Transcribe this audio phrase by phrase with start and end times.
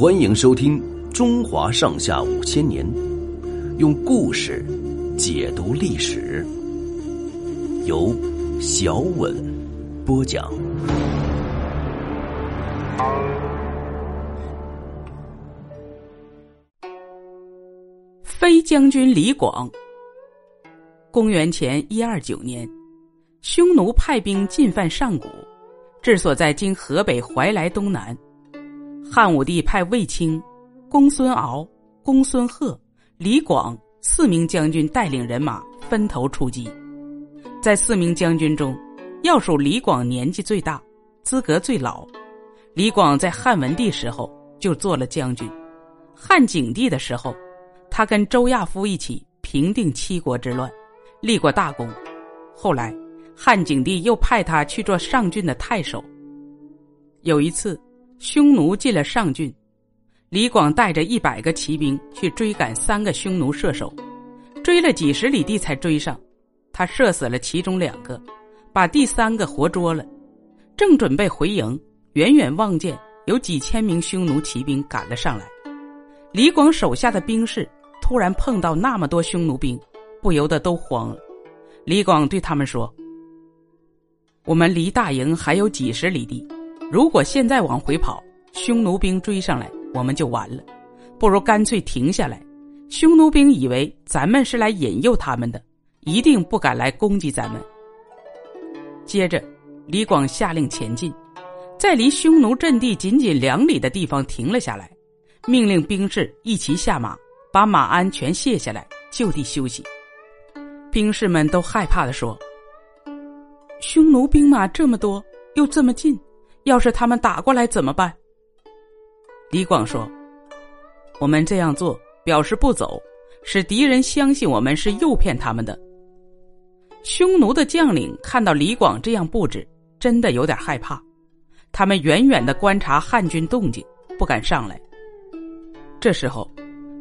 [0.00, 0.80] 欢迎收听
[1.12, 2.82] 《中华上下五千年》，
[3.76, 4.64] 用故事
[5.18, 6.42] 解读历史，
[7.84, 8.10] 由
[8.62, 9.36] 小稳
[10.06, 10.50] 播讲。
[18.24, 19.70] 飞将军李广，
[21.10, 22.66] 公元前一二九年，
[23.42, 25.28] 匈奴派兵进犯上古，
[26.00, 28.16] 治所在今河北怀来东南。
[29.12, 30.40] 汉武帝派卫青、
[30.88, 31.66] 公孙敖、
[32.00, 32.80] 公孙贺、
[33.18, 36.70] 李广四名将军带领人马分头出击。
[37.60, 38.72] 在四名将军中，
[39.24, 40.80] 要数李广年纪最大，
[41.24, 42.06] 资格最老。
[42.72, 45.50] 李广在汉文帝时候就做了将军，
[46.14, 47.34] 汉景帝的时候，
[47.90, 50.70] 他跟周亚夫一起平定七国之乱，
[51.20, 51.90] 立过大功。
[52.54, 52.94] 后来，
[53.36, 56.00] 汉景帝又派他去做上郡的太守。
[57.22, 57.76] 有一次。
[58.20, 59.50] 匈奴进了上郡，
[60.28, 63.90] 李广带着一百个骑兵去追赶三个匈奴射手，
[64.62, 66.20] 追了几十里地才追上，
[66.70, 68.20] 他射死了其中两个，
[68.74, 70.04] 把第三个活捉了。
[70.76, 71.80] 正准备回营，
[72.12, 75.46] 远远望见有几千名匈奴骑兵赶了上来。
[76.30, 77.66] 李广手下的兵士
[78.02, 79.80] 突然碰到那么多匈奴兵，
[80.20, 81.16] 不由得都慌了。
[81.86, 82.94] 李广对他们说
[84.44, 86.46] ：“我们离大营还有几十里地。”
[86.90, 88.20] 如果现在往回跑，
[88.52, 90.60] 匈奴兵追上来，我们就完了。
[91.20, 92.42] 不如干脆停下来。
[92.88, 95.62] 匈奴兵以为咱们是来引诱他们的，
[96.00, 97.62] 一定不敢来攻击咱们。
[99.04, 99.40] 接着，
[99.86, 101.14] 李广下令前进，
[101.78, 104.90] 在离匈奴阵地仅仅两里的地方停了下来，
[105.46, 107.16] 命令兵士一齐下马，
[107.52, 109.84] 把马鞍全卸下来，就地休息。
[110.90, 112.36] 兵士们都害怕的说
[113.80, 115.24] ：“匈奴兵马这么多，
[115.54, 116.18] 又这么近。”
[116.70, 118.14] 要是他们打过来怎么办？
[119.50, 120.08] 李广说
[121.18, 123.02] ：“我们这样做表示不走，
[123.42, 125.76] 使敌人相信我们是诱骗他们的。”
[127.02, 129.66] 匈奴的将领看到李广这样布置，
[129.98, 131.02] 真的有点害怕。
[131.72, 133.84] 他们远远的观察汉军动静，
[134.16, 134.80] 不敢上来。
[135.98, 136.48] 这时候，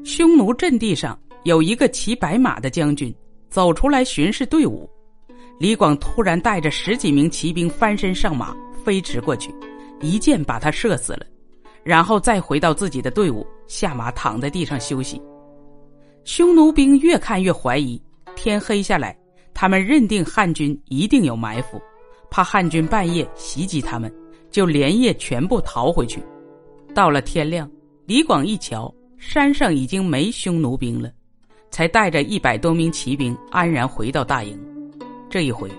[0.03, 3.13] 匈奴阵地上有一个骑白马的将军
[3.51, 4.89] 走出来巡视队伍。
[5.59, 8.55] 李广突然带着十几名骑兵翻身上马。
[8.83, 9.53] 飞驰过去，
[10.01, 11.25] 一箭把他射死了，
[11.83, 15.21] 然后再回到自己的队伍，下马躺在地上休息。
[16.23, 18.01] 匈奴兵越看越怀疑，
[18.35, 19.17] 天黑下来，
[19.53, 21.81] 他们认定汉军一定有埋伏，
[22.29, 24.13] 怕汉军半夜袭击他们，
[24.51, 26.21] 就连夜全部逃回去。
[26.93, 27.69] 到了天亮，
[28.05, 31.11] 李广一瞧，山上已经没匈奴兵了，
[31.71, 34.59] 才带着一百多名骑兵安然回到大营。
[35.29, 35.69] 这一回，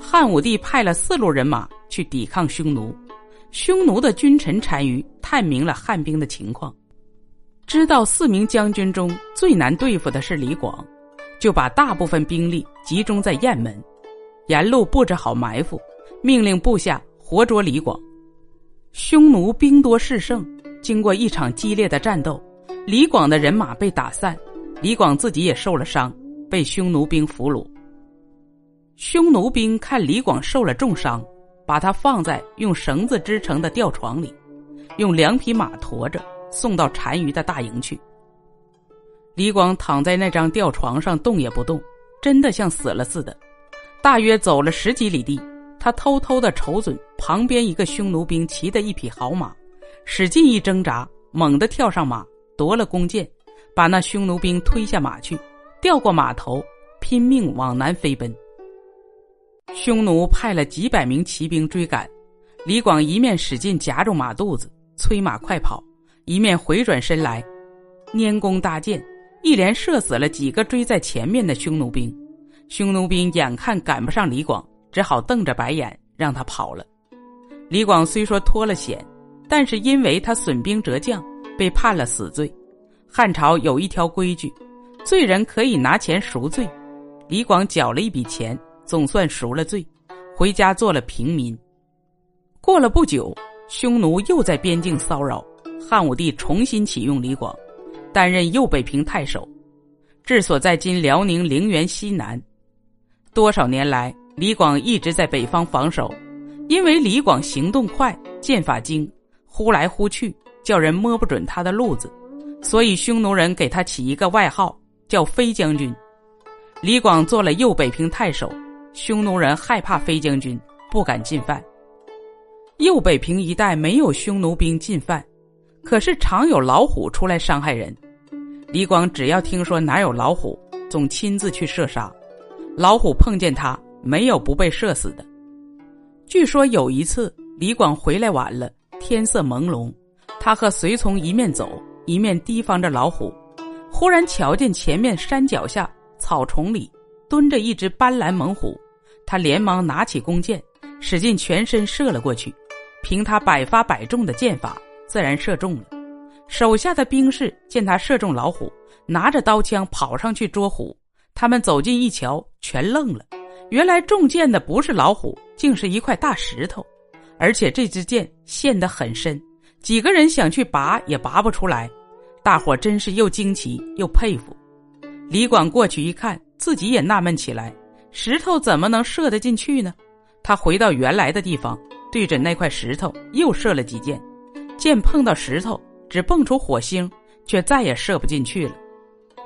[0.00, 1.68] 汉武帝派了四路人马。
[1.90, 2.94] 去抵抗匈奴，
[3.50, 6.72] 匈奴的君臣单于探明了汉兵的情况，
[7.66, 10.86] 知道四名将军中最难对付的是李广，
[11.40, 13.82] 就把大部分兵力集中在雁门，
[14.48, 15.80] 沿路布置好埋伏，
[16.22, 17.98] 命令部下活捉李广。
[18.92, 20.46] 匈奴兵多势盛，
[20.82, 22.38] 经过一场激烈的战斗，
[22.86, 24.36] 李广的人马被打散，
[24.82, 26.14] 李广自己也受了伤，
[26.50, 27.66] 被匈奴兵俘虏。
[29.10, 31.24] 匈奴兵看李广受了重伤。
[31.64, 34.34] 把他放在用绳子织成的吊床里，
[34.98, 37.98] 用两匹马驮着送到单于的大营去。
[39.34, 41.80] 李广躺在那张吊床上动也不动，
[42.20, 43.34] 真的像死了似的。
[44.02, 45.40] 大约走了十几里地，
[45.80, 49.54] 他偷偷的瞅准旁边一个匈奴兵骑的一匹好马，
[50.04, 52.22] 使劲一挣扎，猛地跳上马，
[52.58, 53.26] 夺了弓箭，
[53.74, 55.38] 把那匈奴兵推下马去，
[55.80, 56.62] 掉过马头，
[57.00, 58.34] 拼命往南飞奔。
[59.74, 62.08] 匈奴派了几百名骑兵追赶，
[62.64, 65.82] 李广一面使劲夹住马肚子催马快跑，
[66.24, 67.44] 一面回转身来，
[68.12, 69.02] 拈弓搭箭，
[69.42, 72.14] 一连射死了几个追在前面的匈奴兵。
[72.68, 76.84] 匈奴兵眼看赶不上李广，只好瞪着白眼让他跑了。
[77.68, 79.04] 李广虽说脱了险，
[79.48, 81.22] 但是因为他损兵折将，
[81.56, 82.52] 被判了死罪。
[83.06, 84.52] 汉朝有一条规矩，
[85.04, 86.68] 罪人可以拿钱赎罪。
[87.28, 88.58] 李广缴了一笔钱。
[88.88, 89.86] 总算赎了罪，
[90.34, 91.56] 回家做了平民。
[92.58, 93.36] 过了不久，
[93.68, 95.44] 匈奴又在边境骚扰，
[95.78, 97.54] 汉武帝重新启用李广，
[98.14, 99.46] 担任右北平太守，
[100.24, 102.40] 治所在今辽宁陵园西南。
[103.34, 106.10] 多少年来，李广一直在北方防守，
[106.70, 109.06] 因为李广行动快，剑法精，
[109.44, 110.34] 忽来忽去，
[110.64, 112.10] 叫人摸不准他的路子，
[112.62, 114.74] 所以匈奴人给他起一个外号，
[115.08, 115.94] 叫飞将军。
[116.80, 118.50] 李广做了右北平太守。
[118.92, 120.58] 匈奴人害怕飞将军，
[120.90, 121.62] 不敢进犯。
[122.78, 125.24] 右北平一带没有匈奴兵进犯，
[125.84, 127.94] 可是常有老虎出来伤害人。
[128.68, 130.58] 李广只要听说哪有老虎，
[130.90, 132.12] 总亲自去射杀。
[132.76, 135.24] 老虎碰见他，没有不被射死的。
[136.26, 138.70] 据说有一次，李广回来晚了，
[139.00, 139.92] 天色朦胧，
[140.38, 143.32] 他和随从一面走，一面提防着老虎。
[143.90, 146.88] 忽然瞧见前面山脚下草丛里
[147.28, 148.78] 蹲着一只斑斓猛虎，
[149.26, 150.62] 他连忙拿起弓箭，
[151.00, 152.54] 使尽全身射了过去。
[153.02, 154.76] 凭他百发百中的箭法，
[155.06, 155.84] 自然射中了。
[156.48, 158.72] 手下的兵士见他射中老虎，
[159.06, 160.96] 拿着刀枪跑上去捉虎。
[161.34, 163.24] 他们走近一瞧，全愣了。
[163.70, 166.84] 原来中箭的不是老虎，竟是一块大石头，
[167.38, 169.40] 而且这支箭陷得很深，
[169.80, 171.88] 几个人想去拔也拔不出来。
[172.42, 174.56] 大伙真是又惊奇又佩服。
[175.28, 177.72] 李广过去一看，自己也纳闷起来：
[178.10, 179.94] 石头怎么能射得进去呢？
[180.42, 181.78] 他回到原来的地方。
[182.10, 184.18] 对着那块石头又射了几箭，
[184.78, 185.78] 箭碰到石头
[186.08, 187.06] 只蹦出火星，
[187.44, 188.74] 却再也射不进去了。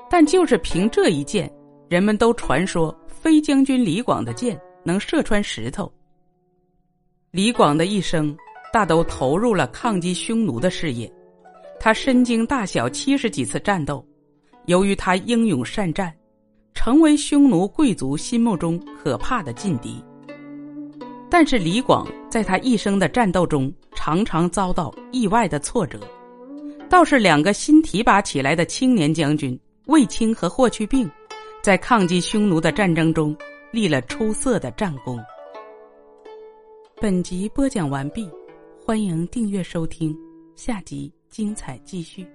[0.09, 1.53] 但就是凭这一箭，
[1.89, 5.93] 人们都传说飞将军李广的箭能射穿石头。
[7.33, 8.33] 李广的一生
[8.73, 11.13] 大都投入了抗击匈奴的事业，
[11.81, 14.07] 他身经大小七十几次战斗，
[14.67, 16.15] 由于他英勇善战，
[16.75, 20.03] 成为匈奴贵族心目中可怕的劲敌。
[21.31, 25.99] 但是李广在他一生的战斗中，常常遭到意外的挫折。
[26.91, 31.11] 倒是两个新提拔起来的青年将军卫青和霍去病，
[31.63, 33.35] 在抗击匈奴的战争中
[33.71, 35.19] 立了出色的战功。
[37.01, 38.29] 本集播讲完毕，
[38.85, 40.15] 欢迎订阅收听，
[40.55, 42.27] 下集精彩继续。